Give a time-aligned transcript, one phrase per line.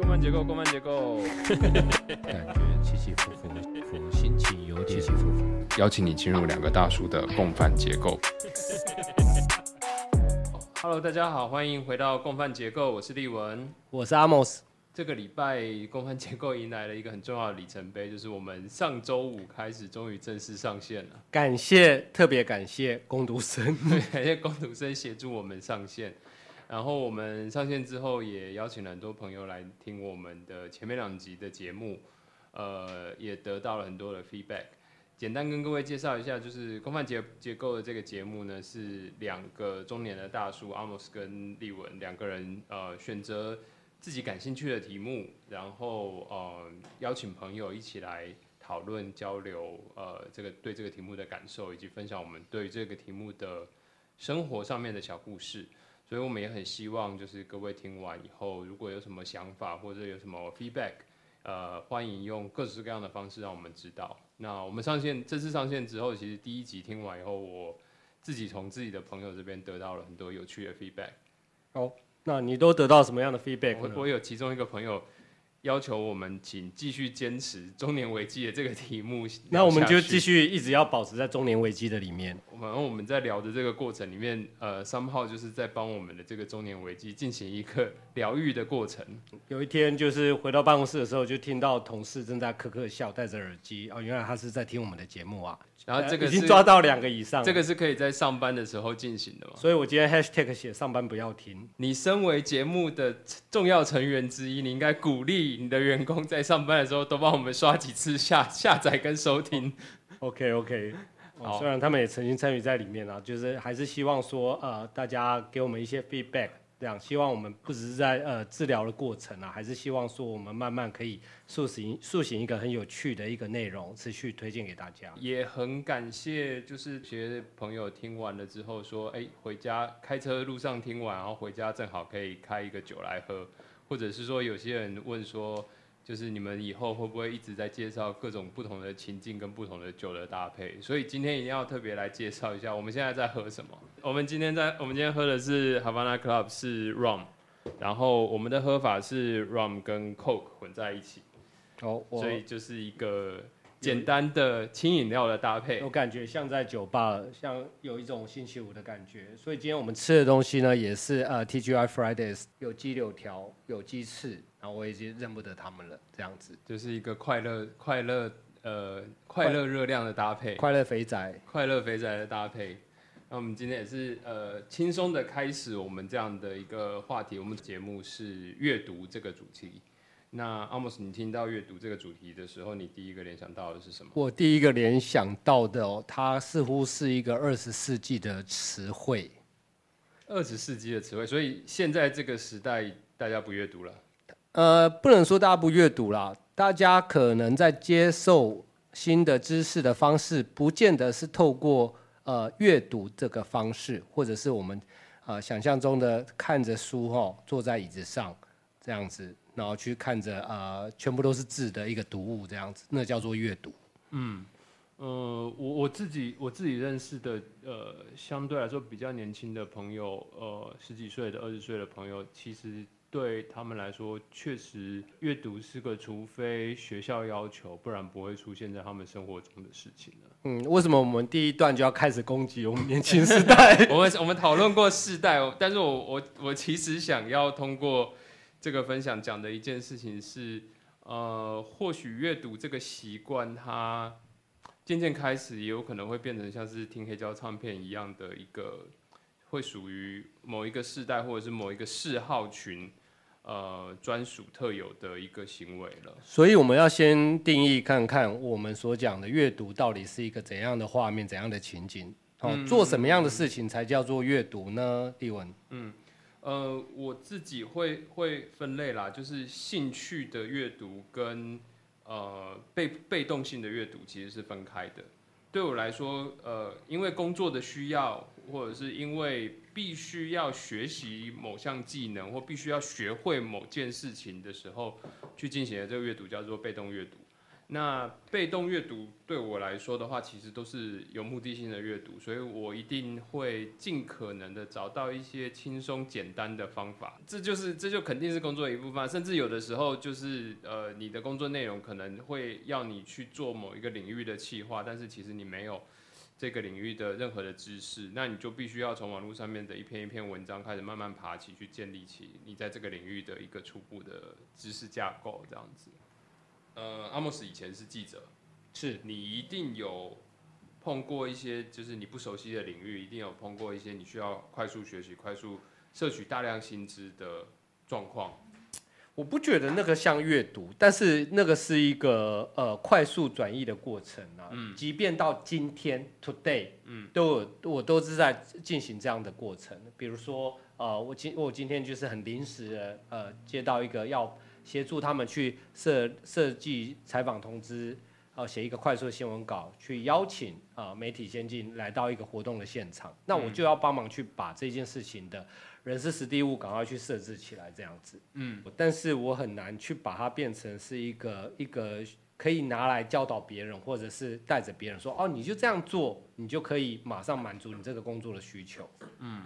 [0.00, 1.20] 共犯结构，共犯结构。
[2.22, 3.48] 感觉起起伏伏，
[3.84, 5.44] 伏心情有点起起伏伏。
[5.78, 8.18] 邀请你进入两个大叔的共犯结构。
[10.80, 13.68] Hello，大家好，欢迎回到共犯结构，我是立文。
[13.90, 14.62] 我是阿莫斯。
[14.94, 21.10] 这个礼拜共犯结构迎来了一个很重要的里程碑，就是我们上周五开始终于正式上线了。
[21.30, 23.76] 感谢，特别感谢攻读生，
[24.10, 26.14] 感谢攻读生协助我们上线。
[26.70, 32.00] 然后我们上线之后，也邀请了很多朋友来听我们的前面两集的节目，
[32.52, 34.66] 呃，也得到了很多的 feedback。
[35.16, 43.58] 简单跟各位介绍一下，就是公犯结结构的这个节目呢，是两个中年的大叔阿莫斯跟利文两个人，呃，选择
[43.98, 53.66] 自己感兴趣的题目，然后呃邀请朋友一起来讨论交流，呃，这个对这个题目的感受，以及分享我们对这个题目的
[54.16, 55.66] 生活上面的小故事。
[56.10, 60.94] 所以我们也很希望，就是各位听完以后，如果有什么想法或者有什么 feedback，
[61.44, 64.18] 呃，欢迎用各式各样的方式让我们知道。
[64.38, 67.78] 那我们上线这次上线之后，其实第一集听完以后，我
[68.20, 71.10] 自己从自己的朋友这边得到了很多有趣的 feedback。
[71.74, 71.92] 哦，
[72.24, 73.78] 那你都得到什么样的 feedback？
[73.78, 75.00] 我我有其中一个朋友。
[75.62, 82.34] 要求我们请继续坚持中年危机的这个题目，那我们就继续一直要保持在中年危机的里面。
[82.60, 89.04] 然后我们在聊的这个过程里面，呃，三号就是在帮我们的这个中年危机进行一个疗愈的过程。
[89.48, 95.58] 有一天就是回到办公室的时候，就听到同事正在咳咳笑，戴着耳机，哦，原来他是在听我们的节目啊。
[95.86, 99.54] 然后这个已经抓到两个以上，这个是可以在上班的时候进行的嘛？
[99.56, 101.66] 所以我今天 hashtag 写上班不要停。
[101.78, 103.16] 你身为节目的
[103.50, 109.72] 重要成员之一，你应该鼓励你的员工在上班的时候都帮我们刷几次下下载跟收听。
[110.18, 110.94] OK OK，
[111.58, 116.50] 虽然他们也曾经参与在里面啊，就是还是希望说呃大家给我们一些 feedback。
[116.78, 125.12] 这样，希望我们不只是在呃治疗的过程啊，还是希望说我们慢慢可以塑形塑形一个很有趣的一个内容，持续推荐给大家。
[125.16, 133.46] 也很感谢，就是些朋友听完了之后说，哎，回家开车路上听完，然后回家正好可以开一个酒来喝，
[133.90, 135.68] 或者是说有些人问说。
[136.02, 140.80] 就是你们以后会不会一直在介绍各种不同的情境跟不同的酒的搭配？
[140.80, 143.78] 所以今天一定要特别来介绍一下，我们现在在喝什么？
[144.00, 147.26] 我们今天在我们今天喝的是 Havana Club，是 Rum，
[147.78, 151.20] 然后我们的喝法是 Rum 跟 Coke 混在一起，
[151.82, 153.44] 哦，所以就是一个
[153.80, 155.80] 简单的轻饮料的搭配。
[155.82, 159.34] 我感觉像在酒吧，像有一种星期五的感觉。
[159.36, 164.42] 所以今天我们吃的东西呢，也是呃 TGI Fridays，有鸡柳条，有鸡翅。
[164.60, 168.30] 然后我已经认不得他们了，这样子就是一个快乐、快乐、
[168.60, 172.76] 呃，快乐热量的搭配，快乐肥宅、快乐肥宅的搭配。
[173.30, 177.38] 那我们今天也是呃轻松的开始我们这样的一个话题。
[177.38, 179.80] 我们的节目是阅读这个主题。
[180.32, 184.12] 那阿莫斯，你听到阅读这个主题的时候，你第一个联想到的是什么？
[184.14, 189.28] 我第一个联想到的哦，它似乎是一个二十世纪的词汇。
[190.28, 193.92] 二十世纪的词汇，所以现在这个时代大家不阅读了。
[194.52, 201.92] 呃，不能说大家不阅读啦，大家可能在接受新的知识的方式，不见得是透过
[202.22, 204.80] 呃阅读这个方式，或者是我们
[205.26, 208.32] 呃想象中的看着书哈，坐在椅子上
[208.80, 213.72] 这样子，然后去看着呃全部都是字的一个读物这样子，那叫做阅读。
[214.10, 214.44] 嗯，
[214.96, 222.84] 呃，我我自己我自己认识的呃相对来说比较年轻的朋友，呃十几岁的、二十岁的朋友，其实。
[223.12, 230.30] 对他们来说，确实阅读是个除非学校要求，不然不会出现在他们生活中的事情了。
[230.44, 233.84] 嗯，为什么我们第一段就要开始攻击我们年轻时代？
[233.90, 238.14] 我们我们讨论过世代，但是我我我其实想要通过
[238.60, 240.62] 这个分享讲的一件事情是，
[241.04, 244.14] 呃，或许阅读这个习惯，它
[244.84, 248.86] 渐渐开始，也有可能会变成像是听黑胶唱片一样的一个，
[249.50, 252.92] 会属于某一个世代或者是某一个嗜好群。
[253.42, 256.14] 呃，专属特有的一个行为了。
[256.22, 262.14] 所以我们要先定义看看，我们所讲的阅读到底是一个怎样的画面、怎样的情景？
[262.40, 265.12] 哦，做什么样的事情才叫做阅读呢？
[265.20, 265.52] 立文。
[265.70, 265.90] 嗯，
[266.42, 271.60] 呃，我自己会会分类啦，就是兴趣的阅读跟
[272.04, 275.04] 呃被被动性的阅读其实是分开的。
[275.52, 284.98] 对我来说，呃，因为工作的需要，或者是因为必须要学习某项技能，或必须要学会某件事情的时候，
[285.36, 287.16] 去进行的这个阅读叫做被动阅读。
[287.72, 297.20] 那被动阅读对我来说的话，其实都是有目的性的阅读，所以我一定会尽可能的找到一些轻松简单的方法。
[297.24, 305.80] 这就是这就肯定是工作的一部分，甚至有的时候就是呃，你的工作内容可能会要你去做某一个领域的企划，但是其实你没有
[306.36, 315.88] 这个领域的任何的知识，那你就必须要从网络上面的一篇一篇文章开始慢慢爬起去，建立起你在这个领域的一个初步的知识架构，这样子。
[316.80, 318.22] 呃，阿莫斯以前是记者，
[318.72, 320.16] 是你一定有
[320.80, 325.60] 碰过一些就是你不熟悉的领域，一定有碰过一些你需要快速学习、快速
[325.92, 327.48] 摄取大量新知的
[327.86, 328.32] 状况。
[329.14, 334.48] 我不觉得那个像阅读，但是那个是一个呃快速转译的过程啊。
[334.50, 339.78] 嗯，即便到今天 today，嗯，都有我都是在进行这样的过程。
[339.98, 344.34] 比如说，呃，我今我今天就是很临时的呃接到一个要。
[344.64, 347.96] 协助他们去设设计采访通知，
[348.34, 355.46] 啊，写一个快速的新闻稿，去邀请啊媒体先进来到一个活动的现场，那我就要帮忙去把这件事情的
[355.82, 358.20] 人事实地物赶快去设置起来，这样子。
[358.34, 362.02] 嗯，但是我很难去把它变成是一个一个
[362.36, 368.88] 可以拿来教导别人，或者是带着别人说，哦，你就这样做，你就可以马上满足你这个工作的需求。
[369.18, 369.44] 嗯，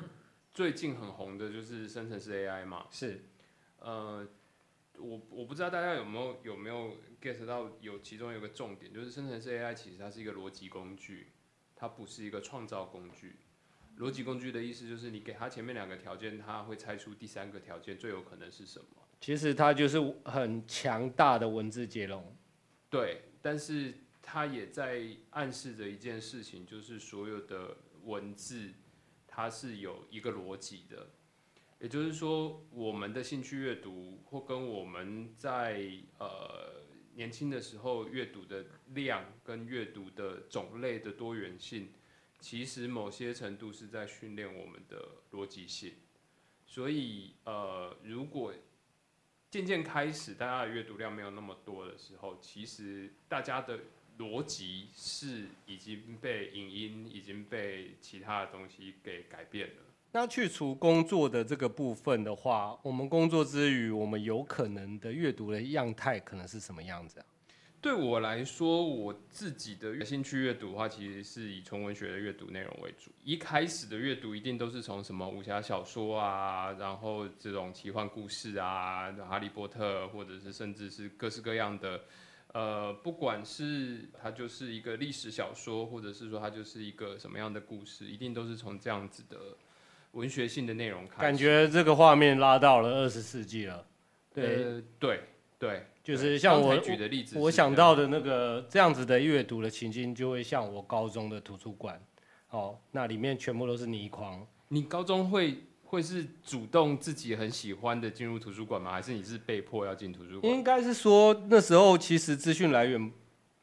[0.52, 3.24] 最近很红的就是生成式 AI 嘛，是，
[3.80, 4.26] 呃。
[4.98, 11.32] 我我不知道大家有没有有没有 get 到有其中有个重点，就是生成式 AI 其实它是一个逻辑工具，
[11.74, 13.36] 它不是一个创造工具。
[13.98, 18.86] 逻辑工具的意思就是你给它前面两个条件，它会猜出第三个条件最有可能是什么。
[19.20, 22.36] 其实它就是很强大的文字接龙。
[22.90, 28.72] 对，但是它也在暗示着一件事情，就是所有的文字
[29.26, 31.08] 它是有一个逻辑的。
[31.80, 36.82] 也就是说，我们的兴趣阅读，或跟我们在呃
[37.14, 41.92] 年轻的时候阅读的量跟阅读的种类的多元性，
[42.40, 45.92] 其实某些程度是在训练我们的逻辑性。
[46.66, 48.52] 所以呃，如果
[49.50, 53.78] 渐渐开始大家的阅读量没有那么多的时候，其实大家的
[54.18, 59.83] 逻辑是已经被影音已经被其他的东西给改变了。
[60.16, 67.26] 那去除工作的这个部分的话，我们工作之余，我们有可能的阅读的样态可能是什么样子啊？
[67.80, 73.10] 对我来说，我自己的兴趣阅读的话，其实是以纯文学的阅读内容为主。
[73.24, 82.00] 一开始的阅读一定都是从什么武侠小说啊，然后这种奇幻故事啊，哈利波特，或者是甚至是各式各样的，
[82.52, 89.36] 呃，不管是它就是一个历史小说，或者是说它就是一个什么样的故事，一定都是从这样子的。
[90.14, 93.84] 文学性的内容，感觉这个画面拉到了二十世纪了。
[94.32, 95.20] 对对
[95.58, 102.00] 对，就是像我举的例子，我想到的那个这样子的阅读的情境，就会像我高中的图书馆。
[102.50, 104.44] 哦，那里面全部都是泥框。
[104.68, 108.92] 你高中会会是主动自己很喜欢的进入图书馆吗？
[108.92, 110.52] 还是你是被迫要进图书馆？
[110.52, 113.12] 应该是说那时候其实资讯来源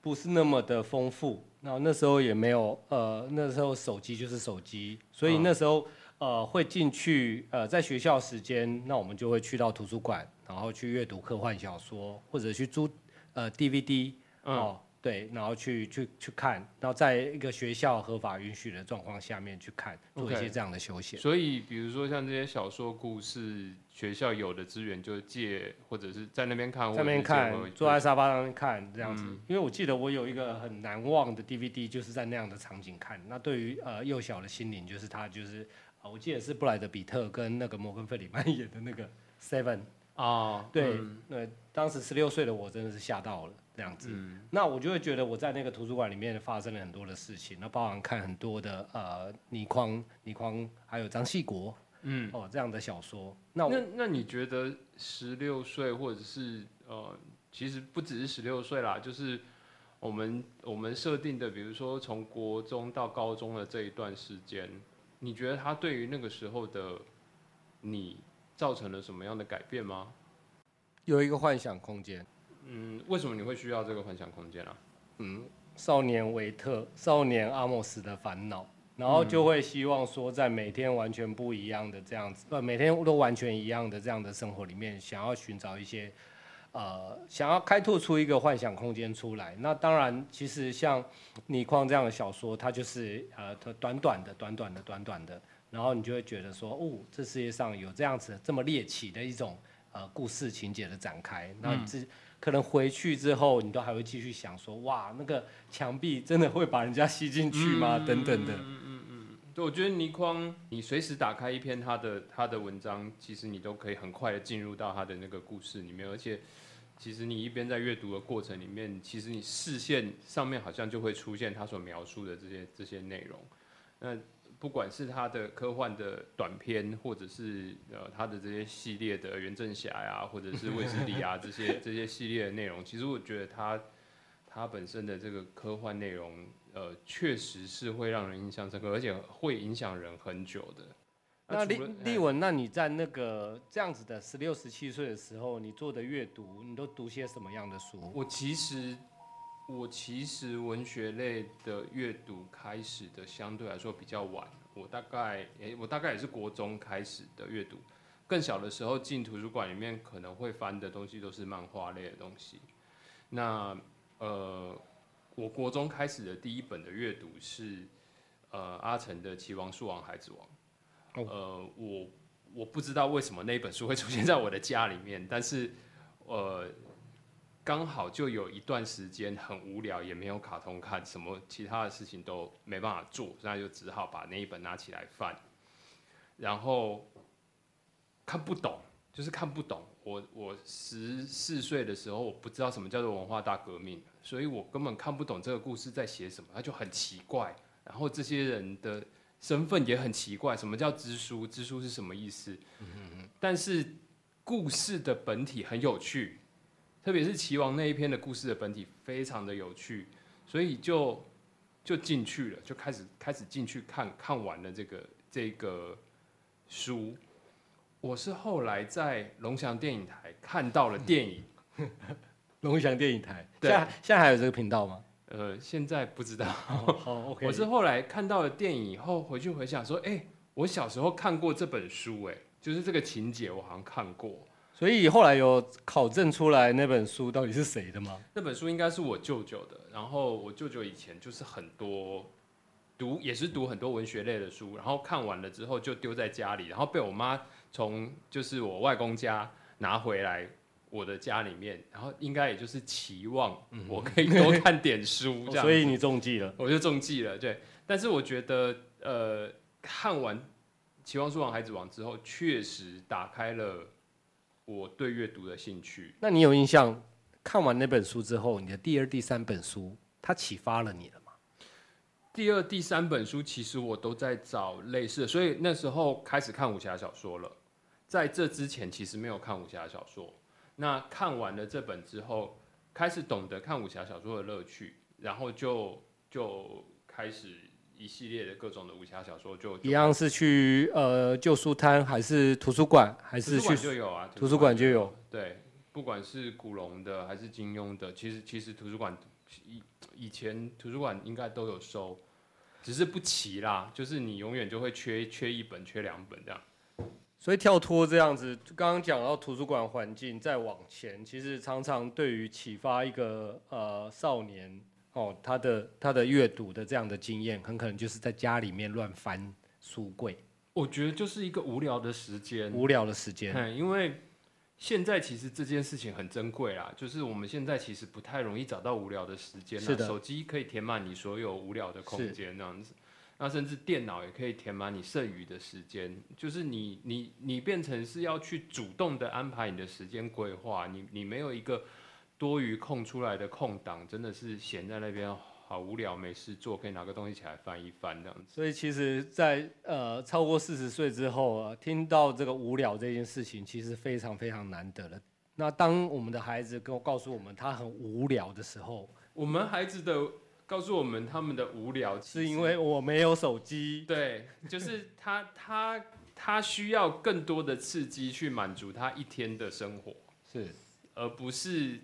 [0.01, 5.87] 不是那么的丰富，然后那时候也没有呃，那时候手机就是手机，所以那时候。
[6.21, 12.87] 呃，会进去呃，在学校时间，那我们就会去到图书馆，然后去阅读科幻小说，或者去租
[13.33, 14.13] 呃 DVD
[14.43, 21.19] 哦，对，然后去去去看，然后在一个学校合法允许的状况下面去看，做一些这样的休闲。
[21.19, 29.23] 所以，比如说像这些小说故事，学校有的资源就借，或者是在那边看，在那边看，坐在沙发上面看这样子。
[29.47, 33.19] 因为我记得我有一个很难忘的 DVD，就是在那样的场景看。
[33.27, 35.67] 那对于呃幼小的心灵，就是他就是。
[36.01, 39.07] 啊，我记得是布莱德比特跟那个摩根费里曼演的那个
[39.39, 39.81] Seven
[40.15, 44.09] 啊，对，那当时十六岁的我真的是吓到了这样子。
[44.49, 53.37] 那我就会觉得我在那个图书馆里面发生了很多的事情，那包含看很多的呃倪匡、倪匡还有张系国，嗯，哦这样的小说。
[53.53, 57.15] 那那那你觉得十六岁或者是呃，
[57.51, 59.39] 其实不只是十六岁啦，就是
[59.99, 64.67] 我们我们设定的，比如说从国中到高中的这一段时间。
[65.23, 66.99] 你觉得他对于那个时候的
[67.79, 68.17] 你
[68.57, 70.11] 造成了什么样的改变吗？
[71.05, 72.25] 有一个幻想空间。
[72.65, 74.75] 嗯，为什么你会需要这个幻想空间啊？
[75.19, 75.43] 嗯，
[75.75, 86.11] 少年维特，少年阿莫斯的烦恼，然后就会希望说，在每天完全不一样的这样子，呃，每天都完全一样的这样的生活里面，想要寻找一些。
[86.73, 91.03] 呃，想要开拓出一个幻想空间出来，那当然，其实像
[91.47, 99.59] 倪匡这样的小说，它就是呃，它短短的、短短的、短短的，然后你就会觉得说，哦，这世界上有这样子这么猎奇的一种
[99.91, 101.99] 呃故事情节的展开，那这
[102.39, 107.99] 可能回去之后，你都还会继续想说，哇，那个墙壁真的会把人家吸进去吗？
[107.99, 108.53] 等等的。
[108.53, 116.39] 嗯嗯嗯，对，我觉得倪匡，你随时打开一篇他的他的文章，其实你都可以很快的进入到他的那个故事里面，而且
[117.01, 123.39] 其实你一边在阅读的过程里面，其实你视线上面好像就会出现他所描述的这些这些内容。
[123.97, 124.15] 那
[124.59, 133.81] 不管是他的科幻的短片，或者是呃他的这些系列的袁振侠呀，或者是卫斯理啊 这些这些系列的内容，其实我觉得他
[134.45, 140.95] 他本身的这个科幻内容，呃，确实是会让人印象深刻，而且会影响人很久的。
[141.51, 147.99] 那立立文，那你在那个这样子的十六、十七岁的时候，你做的阅读，你都读些什么样的书？
[148.13, 148.97] 我其实，
[149.67, 157.77] 我其实文学类的阅读开始的相对来说比较晚，我大概，诶、我大概也是国中开始的阅读。
[158.27, 162.61] 更小的时候进图书馆里面可能会翻的东西都是漫画类的东西。
[163.29, 163.77] 那
[164.19, 164.73] 呃，
[165.35, 167.85] 我国中开始的第一本的阅读是
[168.51, 170.47] 呃阿成的《棋王、树王、孩子王》。
[171.15, 172.07] 呃，我
[172.53, 175.73] 我不知道为什么那本书会出现在我的家里面，但是
[176.25, 176.69] 呃，
[177.63, 185.35] 刚好就有一段时间很无聊，也没有卡通看，什么其他的事情都没办法做，那就只好把那一本拿起来翻，
[186.37, 187.05] 然后
[188.25, 188.79] 看不懂，
[189.13, 189.85] 就是看不懂。
[190.03, 197.55] 我我十四岁的时候，我不知道什么叫做文化大革命，所以我根本看不懂这个故事在写什么，它就很奇怪。
[197.83, 199.05] 然后这些人的
[199.41, 201.47] 身份也很奇怪，什么叫知书？
[201.47, 202.55] 知书是什么意思？
[203.39, 203.83] 但是
[204.43, 206.39] 故事的本体很有趣，
[207.03, 210.07] 特别是齐王那一篇的故事的本体非常的有趣，
[210.45, 211.25] 所以就
[211.83, 215.97] 就进去了，就开始开始进去看看完了这个这个
[216.67, 217.17] 书。
[217.99, 221.43] 我是后来在龙翔电影台看到了电影，
[222.61, 225.03] 龙翔电影台，对现在现在还有这个频道吗？
[225.31, 226.45] 呃，现在不知道。
[226.45, 227.35] 好。
[227.41, 234.31] 我是后来看到了电影以后回去回想说，哎、我小时候看过这本书，哎，就是这个情节我好像看过。
[234.73, 238.19] 所以后来有考证出来那本书到底是谁的吗？
[238.33, 242.25] 那本书应该是我舅舅的，然后我舅舅以前就是很多
[242.97, 247.39] 读也是读很多文学类的书，然后看完了之后就丢在家里，然后被我妈
[247.71, 250.49] 从就是我外公家拿回来
[250.91, 256.53] 我的家里面，然后应该也就是期望我可以多看点书这样所以你中计了。
[256.57, 257.59] 我就中计了，对。
[257.87, 260.37] 但是我觉得，呃，看完
[261.03, 263.87] 《期望书王孩子王》之后，确实打开了
[264.65, 266.13] 我对阅读的兴趣。
[266.19, 267.01] 那你有印象？
[267.43, 271.31] 看完那本书之后，你的第二、第三本书，它启发了你了吗？
[272.35, 277.51] 第二、第三本书，其实我都在找类似的，所以那时候开始看武侠小说了。
[278.07, 280.31] 在这之前，其实没有看武侠小说。
[280.81, 282.59] 那看完了这本之后，
[282.91, 287.49] 开始懂得看武侠小说的乐趣，然后就就开始
[287.95, 295.15] 一系列的各种的武侠小说就，就一样是去呃旧书摊，还是图书馆，还是图书馆去就有啊，图书馆就有。
[295.29, 295.61] 对，
[295.91, 299.15] 不管是古龙的还是金庸的，其实其实图书馆
[299.63, 299.83] 以
[300.15, 302.19] 以前图书馆应该都有收，
[302.81, 306.59] 只是不齐啦，就是你永远就会缺缺一本、缺两本这样。
[307.41, 314.79] 所以跳脱这样子，刚刚讲到图书馆环境，再往前，其实常常对于启发一个呃少年
[315.13, 320.37] 哦，他的他的阅读的这样的经验，很可能就是在家里面乱翻书柜，
[320.73, 323.55] 我觉得就是一个无聊的时间，无聊的时间。
[323.55, 324.21] 嗯，因为
[324.77, 330.05] 现在其实这件事情很珍贵啦，就是我们现在其实不太容易找到无聊的时间啦，是的。
[330.05, 332.93] 手机可以填满你所有无聊的空间这样子，
[333.43, 341.83] 那甚至电脑也可以填满你剩余的时间，就是你你你变成是要去主动的安排你的时间规划，你你没有一个
[342.37, 348.53] 多余空出来的空档，真的是闲在那边好无聊没事做，可以拿个东西起来翻一翻这样子。
[348.53, 355.19] 所以其实在，呃超过四十岁之后啊，听到这个无聊这件事情，其实非常非常难得了。
[355.55, 360.13] 那当我们的孩子跟我告诉我们他很无聊的时候，我们孩子的
[360.71, 366.01] 告诉我们他们的无聊，是因为我没有手机，对，就是他他
[366.33, 370.15] 他需要更多的刺激去满足他一天的生活，
[370.49, 370.73] 是。
[371.13, 371.99] 而不是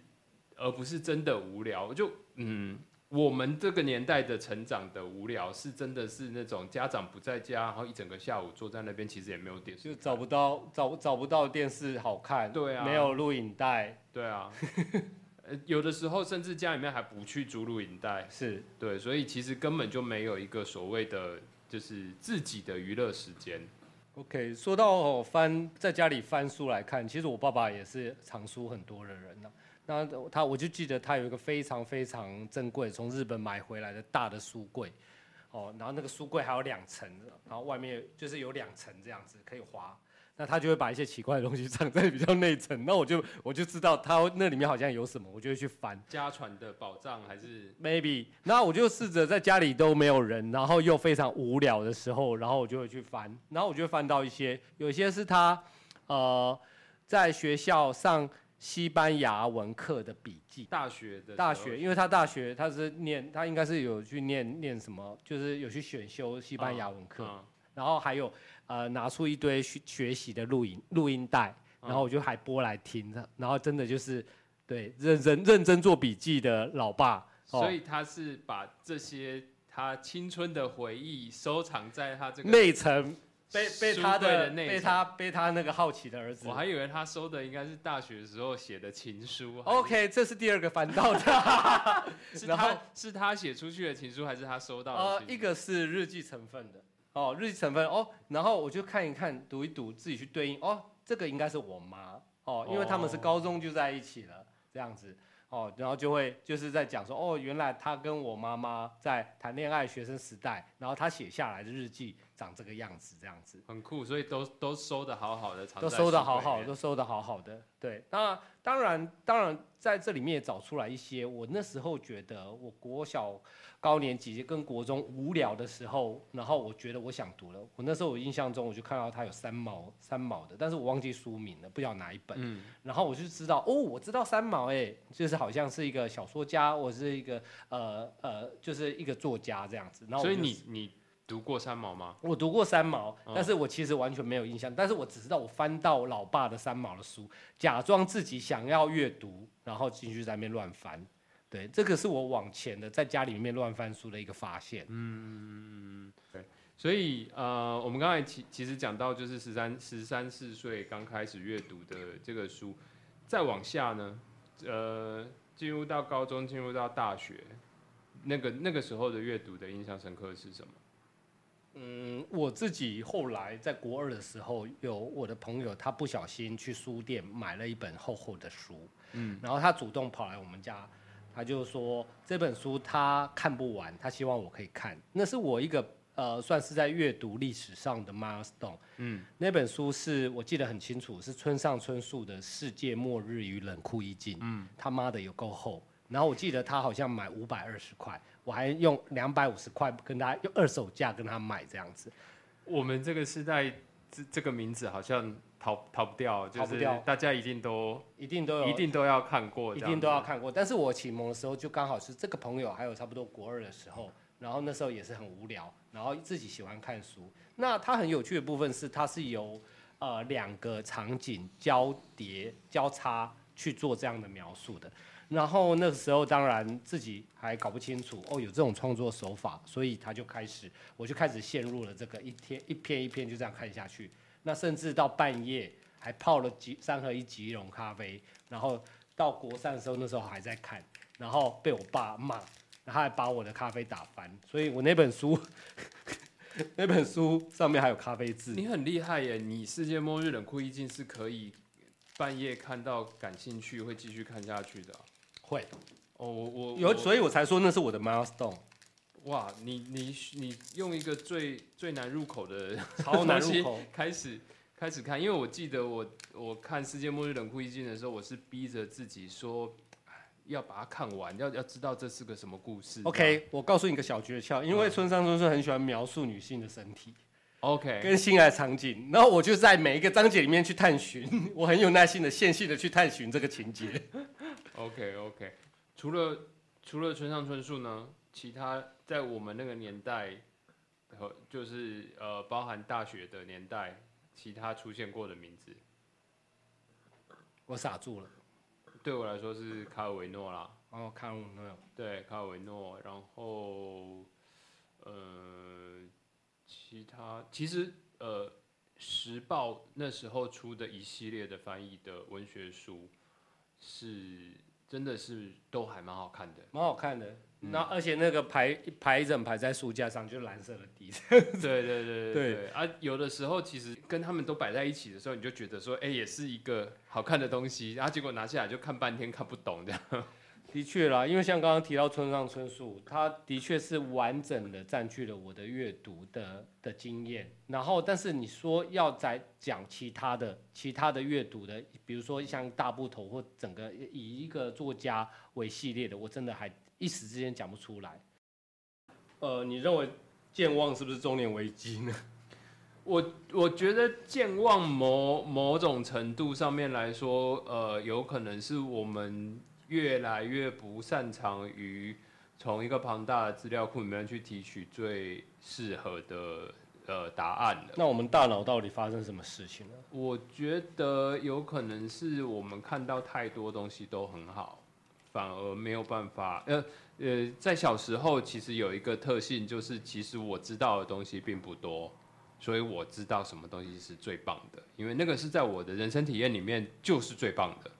[0.58, 1.94] 而不是真的无聊。
[1.94, 12.84] 就嗯，我们这个年代的成长的无聊，是真的是那种家长不在家，然后一整个下午坐在那边，其实也没有电视，就找不到找找不到电视好看，对啊。
[12.84, 14.52] 没有录影带，对啊。
[15.50, 21.40] 呃，有的时候甚至家里面还不去租录影带，是对，所以其实根本就没有一个所谓的
[21.70, 23.66] 就是自己的娱乐时间。
[24.16, 24.54] OK。
[24.54, 29.50] 说到哦翻在家里翻书来看，其实我爸爸也是藏书很多的人呢、
[29.86, 34.92] 那他我就记得他有一个非常非常珍贵，从日本买回来的大的书柜，
[35.52, 37.10] 哦，然后那个书柜还有两层，
[37.48, 39.98] 然后外面就是有两层这样子可以滑。
[40.40, 46.00] 那他就会把一些奇怪的东西 藏在比较内层，那我就我就知道他那里面好像有什么，我就会去翻。
[46.08, 48.28] 家传的宝藏还是 maybe？
[48.44, 55.60] 那我就试着在家里都没有人，然后又非常无聊的时候，然后我就会去翻，然后我就会翻到一些，有些是他
[56.06, 56.58] 呃
[57.08, 58.30] 在学校上
[58.60, 60.66] 西班牙文课的笔记。
[60.66, 67.28] 大学的大学，因为他大学他是念，他应该是有去念念什么，就是有去选修西班牙文课，
[67.74, 68.32] 然后还有。
[68.68, 74.26] 呃，拿出一堆学学习的录音录音带，然后我就还播来听，然后真的就是
[74.66, 83.16] 对认真认真做笔记的老爸，所以他是把这些他青春的回忆收藏在他这个内层，
[83.54, 89.62] 被被他的被他被他那个好奇的儿子，我还以为他收的应该是大学的时候写的情书。
[89.64, 91.20] OK，这是第二个翻到的，
[92.36, 95.04] 是他 是他写出去的情书，还是他收到的？
[95.04, 96.84] 呃，一个是日记成分的。
[97.18, 100.60] 哦，日记成分哦，然后我就看一看，读一读，自己去对应。
[100.62, 105.18] 哦，这个应该是我妈哦，因为他们是高中就在一起了，这样子
[105.50, 119.58] 哦，然后就会就是在讲说，哦，原来他跟我妈妈在谈恋爱学生时代，然后他写下来的日记长这个样子，这样子很酷，所以都都收的好好的，都收的好好，都收的好好的，对，那当然当然。
[119.80, 123.40] 在这里面也找出来一些，我那时候觉得我国小
[123.80, 127.60] 高年级跟国中无聊的时候，然后我觉得我想读了。
[127.76, 132.36] 我那时候我印象中我就看到它有三毛三毛的，但是我忘记书名了，不晓得哪一本。
[132.42, 132.64] 嗯。
[132.82, 140.08] 然后我就知道，哦，我知道三毛，哎，就是好像是一个小说家，我是一个呃呃，就是一个作家这样子。
[140.10, 140.92] 然后所以你你。
[141.28, 142.16] 读过三毛吗？
[142.22, 144.74] 我读过三毛，但是我其实完全没有印象。
[144.74, 147.30] 但是我只知道我翻到老爸的三毛的书，
[147.60, 151.06] 假装自己想要阅读，然后进去在那边乱翻。
[151.50, 154.86] 对，这个是我往前的在家里面乱翻书的一个发现。
[154.88, 156.46] 嗯，对。
[156.78, 162.76] 所以呃，我们刚才其其实讲到就是十三十三四岁刚开始阅读的这个书，
[163.26, 164.20] 再往下呢，
[164.66, 167.44] 呃，进入到高中，进入到大学，
[168.24, 170.74] 那个那个时候的阅读的印象深刻是什么？
[171.80, 180.90] 嗯，我自己后来在国二的时候，有我的朋友，他不小心去书店买了一本厚厚的书，嗯，然后他主动跑来我们家，
[181.36, 185.00] 他就说这本书他看不完，他希望我可以看。
[185.14, 195.84] 那是我一个呃，算是在阅读历史上的 milestone，嗯，那本书是我记得很清楚，是村上春树的《世界末日与冷酷意境》，嗯，他妈的有够厚。
[196.10, 202.10] 然后我记得他好像买五百二十块，我还用两百五十块跟他用二手价跟他买这样子。
[202.64, 203.70] 我们这个时代，
[204.10, 210.50] 这这个名字好像逃逃不掉，就是大家一定都一定都有一定都要看过，一定都要看过。
[210.50, 217.30] 但是我启蒙的时候就刚好是这个朋友，还有差不多国二的时候，然后那时候也是很无聊，然后自己喜欢看书。
[217.58, 219.62] 那它很有趣的部分是，它是由
[220.00, 224.90] 呃两个场景交叠交叉去做这样的描述的。
[225.30, 234.10] 然后那个时候，当然自己还搞不清楚哦，有这种创作手法，所以他就开始，我就开始陷入了这个一天一篇一篇就这样看下去。
[234.44, 238.82] 那甚至到半夜还泡了几三合一吉隆咖啡，然后
[239.18, 240.82] 到国三的时候，那时候还在看，
[241.18, 242.38] 然后被我爸骂，
[242.86, 244.34] 然后还把我的咖啡打翻。
[244.50, 245.38] 所以我那本书，
[246.78, 248.54] 那本书上面还有咖啡渍。
[248.54, 249.36] 你很厉害耶！
[249.38, 251.52] 你世界末日冷酷意境是可以
[252.16, 254.94] 半夜看到感兴趣会继续看下去的。
[255.48, 255.66] 会，
[256.18, 258.54] 哦，我我有，所以我才说那是我的 milestone。
[259.24, 264.40] 哇，你你你用一个最最难入口的 超难入口开始
[264.78, 269.74] 开始看，因为我记得我我看《世界末日冷酷意境》的时候，我是逼着自己说
[270.48, 273.02] 要把它看完，要要知道这是个什么故事。
[273.06, 277.14] OK，我告诉你个小诀窍，因为村上春树很喜欢描述女性的身体
[277.62, 284.02] ，OK，跟性爱场景，然后我就在每一个章节里面去探寻， 我很有耐心的、线性的去探寻这个情节。
[284.78, 285.56] OK OK，
[285.96, 286.38] 除了
[286.84, 290.40] 除了村上春树呢，其他在我们那个年代，
[291.18, 294.00] 和就是呃包含大学的年代，
[294.36, 295.76] 其他出现过的名字，
[297.66, 298.30] 我傻住了。
[299.02, 300.72] 对我来说是卡尔维诺啦。
[300.92, 301.78] 哦，卡尔维诺。
[301.96, 303.02] 对，卡尔维诺。
[303.04, 304.24] 然后
[305.00, 306.08] 呃，
[306.68, 308.54] 其他其实呃，
[308.98, 313.10] 时报那时候出的一系列的翻译的文学书
[313.80, 314.54] 是。
[314.88, 316.64] 真的是都还蛮好看的。
[316.72, 317.26] 蛮好看的。
[317.62, 321.12] 嗯那而且那个排一排一整排在书架上，就蓝色的底。
[321.30, 330.02] 对对对对 对对啊，有的时候其实跟他们都摆在一起的时候，你就觉得说，哎、也是一个好看的东西，然后结果拿下来就看半天看不懂这样。
[330.78, 337.52] 的确啦，因为像刚刚提到村上春树，他的确是完整的占据了我的阅读的的经验。
[337.66, 348.22] 然后，但是你说要再讲其他的其他的阅读的，比如说像大部头或整个以一个作家为系列的，我真的还一时之间讲不出来。
[349.40, 350.08] 呃，你认为
[350.54, 352.14] 健忘是不是中年危机呢？
[353.04, 362.16] 我我觉得健忘某某种程度上面来说，呃，有可能是我们越来越不擅长于
[362.58, 366.74] 从一个庞大的资料库里面去提取最适合的
[367.06, 367.94] 呃答案了。
[367.96, 369.94] 那我们大脑到底发生什么事情了？
[370.10, 374.84] 我觉得有可能是我们看到太多东西都很好，
[375.32, 376.64] 反而没有办法。
[376.66, 376.84] 呃
[377.20, 382.12] 呃，在小时候其实有一个特性，就是其实我知道的东西并不多，
[382.60, 387.92] 所以我知道什么东西是最棒的，因为那个是在我的人生体验里面就是最棒的。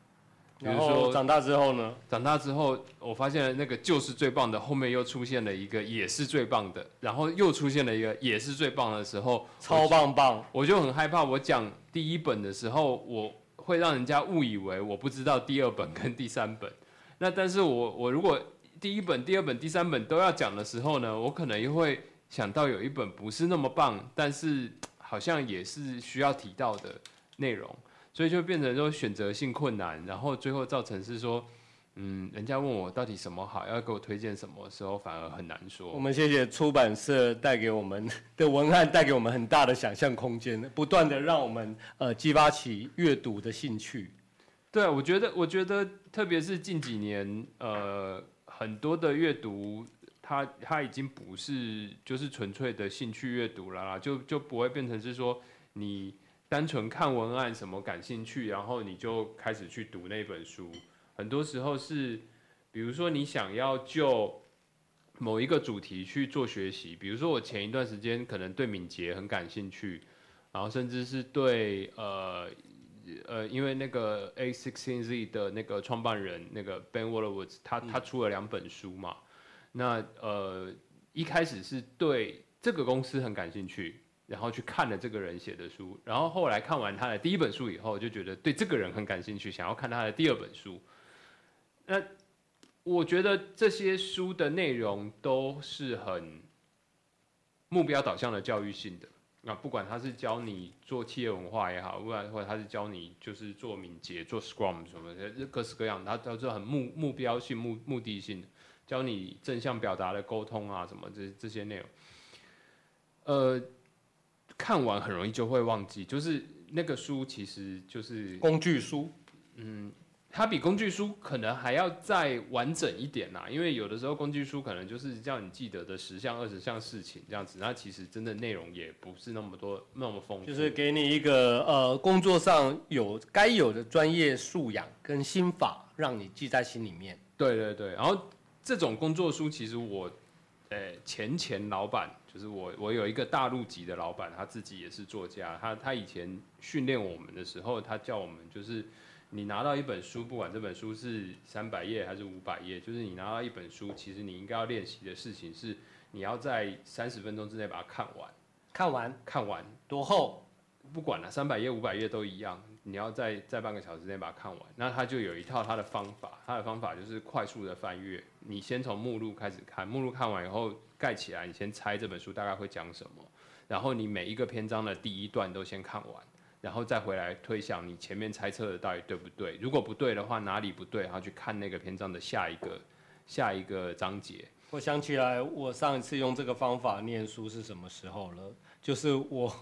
[0.60, 1.94] 比如说长大之后呢？
[2.10, 10.44] 长大之后，我发现那个就是最棒的，后面又出现了一个也是最棒的，然后又出现了一个也是最棒的时候，超棒棒！
[10.52, 16.72] 我就很害怕，我讲第一本的时候，我会让人家误以为我不知道第二本跟第三本。
[17.20, 18.40] 那但是我我如果
[18.80, 26.94] 第一本、第二本、第三本都要讲的时候呢，我可能又会想到有一本不是那么棒，但是好像也是需要提到的
[27.38, 27.74] 内容，
[28.18, 31.46] 所以就变成说选择性困难，然后最后造成是说，
[31.98, 36.00] 嗯，人家问我到底什么好，要给我推荐什么时候，反而很难说我。
[36.00, 44.10] 们谢谢出版社带给我们 的文案，带给我们很大的想象空间，不断的让我们呃激发起阅读的兴趣。
[44.72, 49.86] 对啊，我觉得，我觉得，特别是近几年，呃，很多的阅读，
[50.24, 55.40] 它它已经不是就是纯粹的兴趣阅读了啦，就就不会变成是说
[55.74, 56.16] 你
[56.50, 60.72] 单纯看文案什么感兴趣，然后你就开始去读那本书。
[61.16, 62.20] 很多时候是，
[62.72, 64.42] 比如说你想要就
[65.18, 70.02] 某一个主题去做学习，比如说我前一段时间可能对敏捷很感兴趣，
[70.52, 72.50] 然后甚至是对呃。
[73.26, 79.16] 呃，因为那个 A sixteen Z 的那个创办人那个 Ben Wolowitz，他他出了两本书嘛。
[79.72, 80.70] 那呃，
[81.14, 90.80] 一开始是对这个公司很感兴趣，然后去看了这个人写的书，然后后来看完他的第一本书以后，就觉得对这个人很感兴趣，想要看他的第二本书。
[91.86, 92.04] 那
[92.84, 96.42] 我觉得这些书的内容都是很
[97.70, 99.08] 目标导向的教育性的。
[99.42, 108.48] 那不管他是教你做企业文化也好，不然或者他是教你就是做敏捷、做 Scrum 什么的，各式各样，他都是很目目标性、目目的性的，
[108.86, 111.86] 教你正向表达的沟通啊，什么这这些内容。
[113.24, 113.62] 呃，
[114.58, 119.12] 看完很容易就会忘记，就是那个书其实就是工具书，
[119.56, 119.92] 嗯
[120.30, 130.46] 它比工具书可能还要再完整一点啦，因为有的时候工具书可能就是叫你记得的十项、二十项事情这样子，那其实真的内容也不是那么多、那么丰富。
[130.46, 137.18] 就是给你一个呃工作上有该有的专业素养跟心法，让你记在心里面。
[137.38, 138.30] 对对对，然后
[138.62, 140.12] 这种工作书其实我，
[140.70, 148.86] 呃，前前老板就是我，我有一个大陆籍的老板，他自己也是作家，他他以前训练我们的时候，他叫我们就是。
[149.30, 155.76] 你拿到一本书，不管这本书是三百页还是五百页，就是你拿到一本书，其实你应该要练习的事情是，
[156.12, 158.30] 你要在三十分钟之内把它看完。
[158.72, 160.46] 看完看完多厚？
[160.94, 164.62] 不管了，三百页、五百页都一样，你要在在半个小时内把它看完。
[164.78, 168.24] 那他就有一套他的方法，他的方法就是快速的翻阅。
[168.40, 173.22] 你先从目录开始看，目录看完以后盖起来，你先猜这本书大概会讲什么，
[173.68, 176.24] 然后你每一个篇章的第一段都先看完。
[176.62, 179.58] 然后再回来推想你前面猜测的到底对不对？
[179.58, 181.04] 如果不对的话，哪里不对？
[181.04, 182.82] 然后去看那个篇章的下一个
[183.28, 184.46] 下一个章节。
[184.72, 188.52] 我想起来，我上一次用这个方法念书是什么时候了？
[188.82, 189.54] 就是我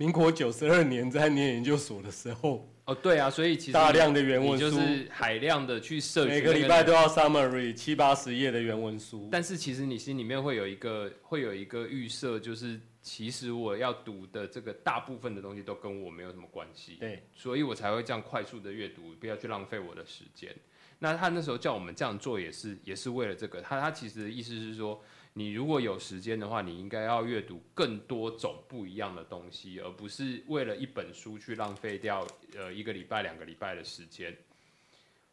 [0.00, 9.28] 民国九十二年在念研究所的时候，哦，对啊，所以其实大量的原文书，就是海量的去摄取每个礼拜都要 summary 七八十页的原文书。
[9.30, 20.50] 但是其实你心里面会有一个会有一个预设，就是其实我要读的这个大部分的东西都跟我没有什么关系，对，所以我才会这样快速的阅读，不要去浪费我的时间。
[20.98, 23.60] 那他那时候叫我们这样做，也是也是为了这个。
[23.60, 34.36] 他他其实的意思是说，你如果有时间的话，你应该要阅读更多种不一样的东西，而不是为了一本书去浪费掉呃一个礼拜、两个礼拜的时间。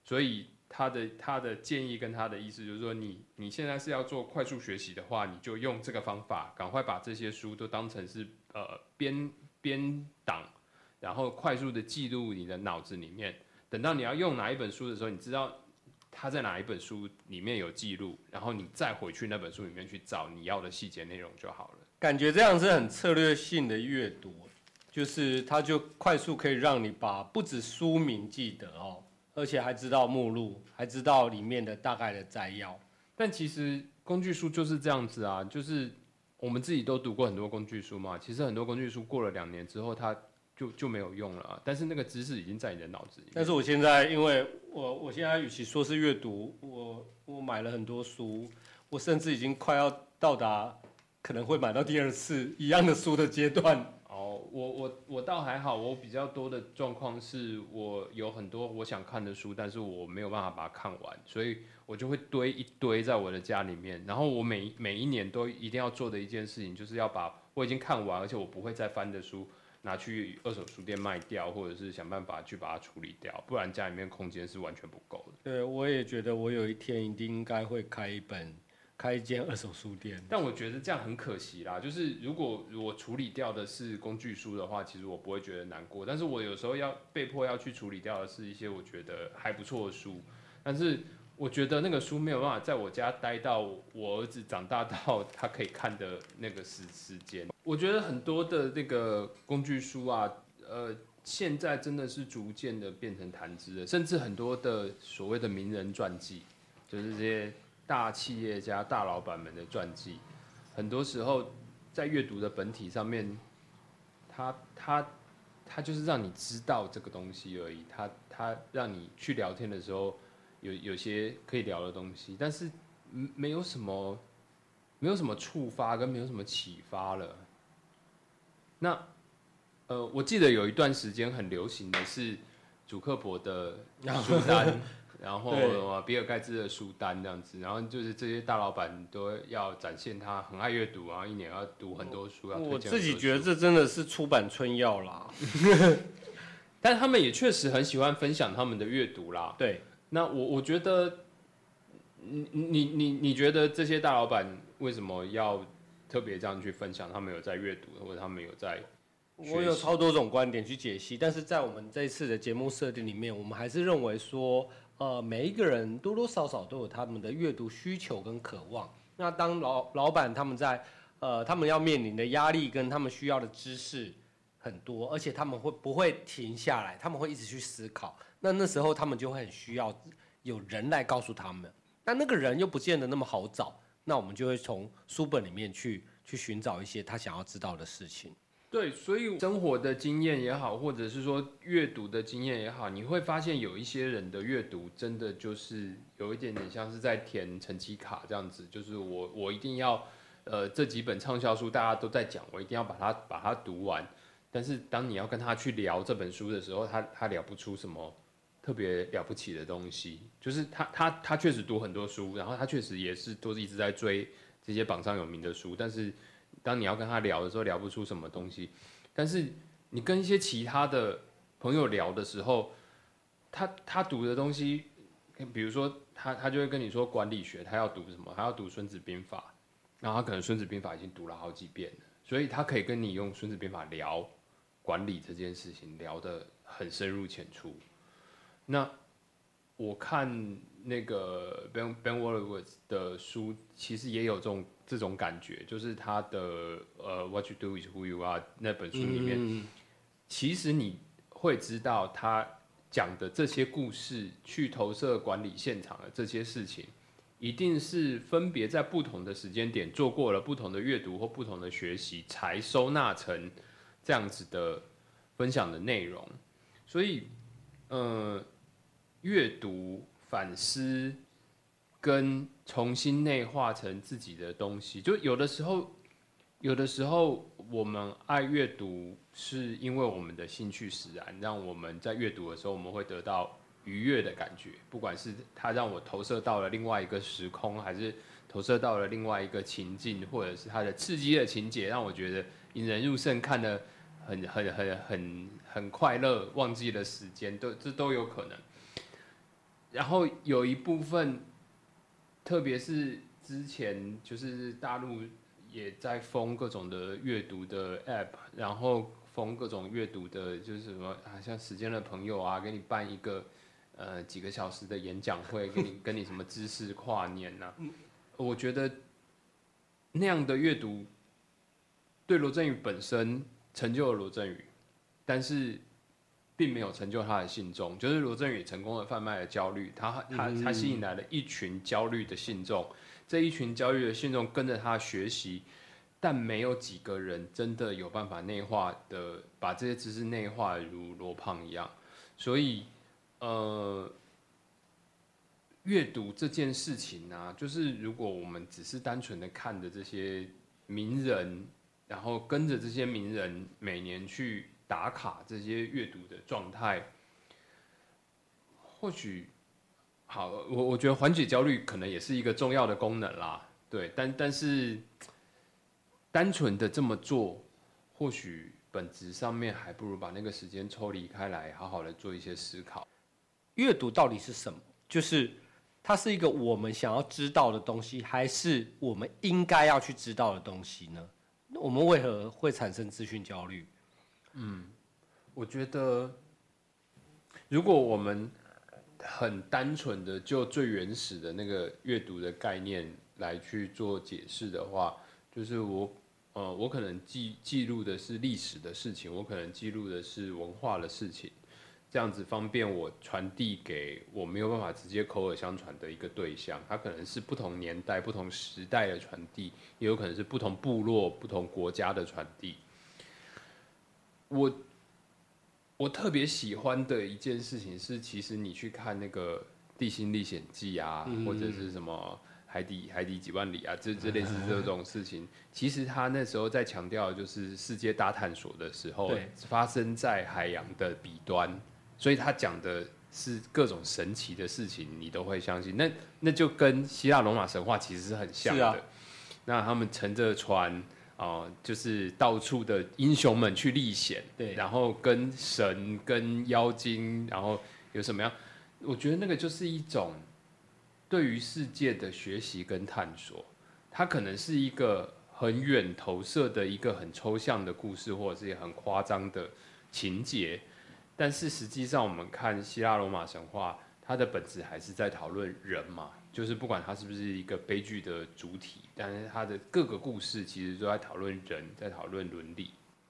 [0.03, 9.29] 所以他的他的建议跟他的意思就是说，你你现在是要做快速学习的话，你就用这个方法，赶快把这些书都当成是呃编
[9.59, 10.47] 编档，
[10.99, 13.35] 然后快速的记录你的脑子里面。
[13.69, 15.53] 等到你要用哪一本书的时候，你知道
[16.19, 21.79] 他在哪一本书里面有记录，然后你再回去那本书里面去找你要的细节内容就好了。
[21.99, 24.33] 感觉这样是很策略性的阅读，
[24.89, 29.03] 就是它就快速可以让你把不止书名记得哦。
[29.35, 32.77] 而且还知道目录，还知道里面的大概的摘要。
[33.15, 35.91] 但其实工具书就是这样子啊，就是
[36.37, 38.17] 我们自己都读过很多工具书嘛。
[38.17, 40.17] 其实很多工具书过了两年之后，它
[40.57, 41.61] 就就没有用了。
[41.63, 43.27] 但是那个知识已经在你的脑子里。
[43.33, 48.49] 但是我现在，因为我我现在与其说是阅读，我我买了很多书，
[48.89, 49.89] 我甚至已经快要
[50.19, 50.75] 到达
[51.21, 53.93] 可能会买到第二次一样的书的阶段。
[54.09, 64.03] 哦我我我倒还好，我比较多的状况是我有很多我想看的书，但是我没有办法把它看完，所以我就会堆一堆在我的家里面。
[64.07, 69.47] 然后我每每一年都一定要做的一件事情，就是要把我已经看完而且我不会再翻的书
[69.87, 75.37] 拿去二手书店卖掉，或者是想办法去把它处理掉，不然家里面空间是完全不够的。
[75.49, 78.53] 对，我也觉得我有一天一定应该会开一本。
[78.99, 81.79] 开一间二手书店，但我觉得这样很可惜啦。
[81.79, 86.03] 就是如果我处理掉的是工具书的话，其实我不会觉得难过。
[86.03, 90.23] 但是我有时候要被迫要去处理掉的是一些我觉得还不错的书，
[90.63, 91.01] 但是
[91.37, 93.61] 我觉得那个书没有办法在我家待到
[93.93, 97.47] 我儿子长大到他可以看的那个时时间。
[97.63, 100.29] 我觉得很多的那个工具书啊，
[100.67, 106.41] 呃，现在真的是逐渐的变成谈资了，甚至很多的所谓的名人传记，
[106.87, 107.53] 就是这些。
[107.87, 110.19] 大企业家、大老板们的传记，
[110.75, 111.53] 很多时候
[111.93, 113.39] 在阅读的本体上面，
[114.27, 115.07] 他他
[115.65, 117.85] 他就是让你知道这个东西而已。
[117.89, 120.19] 他他让你去聊天的时候，
[120.61, 122.69] 有有些可以聊的东西，但是
[123.11, 124.17] 没有什么
[124.99, 127.35] 没有什么触发跟没有什么启发了。
[128.79, 129.07] 那
[129.87, 132.37] 呃，我记得有一段时间很流行的是
[132.85, 133.77] 主克伯的
[134.23, 134.79] 书单。
[135.19, 135.51] 然后
[136.05, 142.51] 比尔盖茨的书单这样子，然后就是这些大老板都要展现他很爱阅读，然后一年要读很多书。
[142.51, 145.25] 要我自己觉得这真的是出版春药啦，
[146.79, 149.55] 但他们也确实很喜欢分享他们的阅读啦。
[149.57, 151.19] 对，那我我觉得，
[152.21, 154.45] 你你你你觉得这些大老板
[154.79, 155.65] 为什么要
[156.09, 157.11] 特别这样去分享？
[157.11, 158.81] 他们有在阅读，或者他们有在？
[159.35, 164.67] 我有超多种观点去解析，但是在我们这一次的节目设定里面，我们还是认为说。
[164.99, 168.91] 呃，每一个人多多少少都有他们的阅读需求跟渴望。
[169.15, 170.83] 那当老老板他们在
[171.19, 174.11] 呃，他们要面临的压力跟他们需要的知识
[174.57, 176.97] 很多，而且他们会不会停下来？
[176.99, 178.17] 他们会一直去思考。
[178.39, 179.95] 那那时候他们就会很需要
[180.43, 181.71] 有人来告诉他们。
[182.03, 188.33] 但那个人又不见得那么好找，那我们就会从书本里面去去寻找一些他想要知道的事情。
[188.69, 200.05] 对，所以生活的经验也好，或者是说阅读的经验也好，你会发现有一些人的阅读真的就是有一点点像是在填成绩卡这样子，就是我我一定要，
[200.43, 204.05] 呃，这几本畅销书大家都在讲，我一定要把它把它读完。
[204.51, 208.13] 但是当你要跟他去聊这本书的时候，他他聊不出什么
[208.67, 214.27] 特别了不起的东西，就是他他他确实读很多书，然后他确实也是都是一直在追
[214.61, 216.13] 这些榜上有名的书，但是。
[216.63, 218.71] 当你要跟他聊的时候，聊不出什么东西，
[219.13, 219.53] 但是
[219.89, 221.17] 你跟一些其他的
[221.59, 222.73] 朋友聊的时候，
[223.49, 224.85] 他他读的东西，
[225.53, 228.33] 比如说他他就会跟你说管理学，他要读什么？
[228.35, 229.37] 他要读《孙子兵法》，
[230.01, 234.27] 然后他可能《孙子兵法》已经读了好几遍了，所以他可以跟你用《孙子兵法》聊
[234.81, 237.73] 管理这件事情，聊得很深入浅出。
[238.67, 238.87] 那
[239.75, 244.63] 我看那个 Ben Ben Wallace 的书，其实也有这种。
[244.89, 246.39] 这种感觉就是他的
[246.97, 249.67] 呃《What You Do Is Who You Are》那本书里面，
[250.29, 252.47] 其实你会知道他
[252.89, 256.85] 讲的这些故事，去投射管理现场的这些事情，
[257.37, 263.51] 一定是分别在不同的时间点做过了不同的阅读或不同的学习，才收纳成
[264.01, 264.81] 这样子的
[265.35, 266.25] 分享的内容。
[266.85, 267.27] 所以，
[267.89, 268.41] 呃，
[269.21, 271.13] 阅读反思。
[271.99, 275.91] 跟重新内化成自己的东西，就有的时候，
[276.61, 284.69] 有的时候我们爱阅读，是因为我们的兴趣使然，让我们在阅读的时候，我们会得到愉悦的感觉。
[284.89, 288.13] 不管是它让我投射到了另外一个时空，还是
[288.47, 293.81] 投射到了另外一个情境，或者是它的刺激的情节，让我觉得引人入胜，看的
[294.25, 298.57] 很很很很很快乐，忘记了时间，都这都有可能。
[299.91, 301.39] 然后有一部分，
[302.43, 305.21] 特别是之前就是大陆
[305.71, 313.45] 也在封各种的阅读的 app，然后封各种阅读的，就是什么啊，像时间的朋友啊，给你办一个
[313.95, 317.73] 呃几个小时的演讲会，给你 跟你什么知识跨年呐、
[318.35, 318.91] 我觉得
[320.11, 321.05] 那样的阅读
[322.25, 324.65] 对罗振宇本身成就了罗振宇，
[325.25, 325.79] 但是
[326.57, 327.97] 并没有成就他的信众。
[327.97, 332.85] 就是罗振宇成功的贩卖了焦虑，他他他吸引来了一群焦虑的信众，
[333.25, 335.63] 这一群焦虑的信众跟着他学习，
[336.19, 341.89] 但没有几个人真的有办法内化的把这些知识内化如罗胖一样，
[342.35, 342.83] 所以
[343.39, 344.11] 呃。
[345.83, 350.45] 阅读这件事情啊，就是如果我们只是单纯的看着这些
[350.85, 351.65] 名人，
[352.09, 357.05] 然后跟着这些名人每年去打卡这些阅读的状态，
[358.81, 359.49] 或许
[360.25, 364.97] 好，我我觉得缓解焦虑可能也是一个重要的功能啦，对，但但是
[366.31, 367.63] 单纯的这么做，
[368.13, 373.07] 或许本质上面还不如把那个时间抽离开来，好好的做一些思考。
[373.75, 374.79] 阅读到底是什么？
[375.07, 375.51] 就是
[376.01, 381.29] 它是一个我们想要知道的东西，还是我们应该要去知道的东西呢？
[381.75, 383.85] 我们为何会产生资讯焦虑？
[384.59, 384.83] 嗯
[385.53, 386.31] 我觉得，
[387.69, 388.49] 如果我们
[389.19, 395.15] 很单纯的就最原始的那个阅读的概念来去做解释的话，
[395.51, 396.11] 就是我
[396.53, 401.51] 呃，我可能记记录的是历史的事情，我可能记录的是文化的事情，
[402.09, 412.75] 这样子方便我传递给我没有办法直接口耳相传的一个对象，它可能是不同年代、不同时代的传递，也有可能是不同部落、不同国家的传递。
[414.49, 414.79] 我
[415.97, 419.57] 我特别喜欢的一件事情是，其实你去看那个
[419.99, 429.31] 《地心历险记》啊，或者是什么海底海底几万里啊，这这类似 这种事情，其实他那时候在强调就是世界大探索的时候，
[429.67, 431.79] 发生在海洋的彼端，
[432.17, 435.97] 所以他讲的是各种神奇的事情，你都会相信。
[435.97, 438.87] 那那就跟希腊罗马神话其实是很像的。
[438.87, 438.95] 啊
[439.65, 441.03] 那他们乘着船。
[441.37, 447.79] 哦、就是到处的英雄们去历险，对然后跟神、跟妖精，然后
[448.13, 448.51] 有什么样？
[449.03, 450.33] 我觉得那个就是一种
[451.29, 453.63] 对于世界的学习跟探索。
[454.09, 459.69] 它可能是一个很远投射的一个很抽象的故事，或者是很夸张的
[460.11, 460.81] 情节，
[461.35, 472.89] 但是实际上我们看希腊罗马神话，它的本质还是在讨论人嘛，就是不管它是不是一个悲剧的主体，但是它的各个故事其实都在讨论人，在讨论伦理。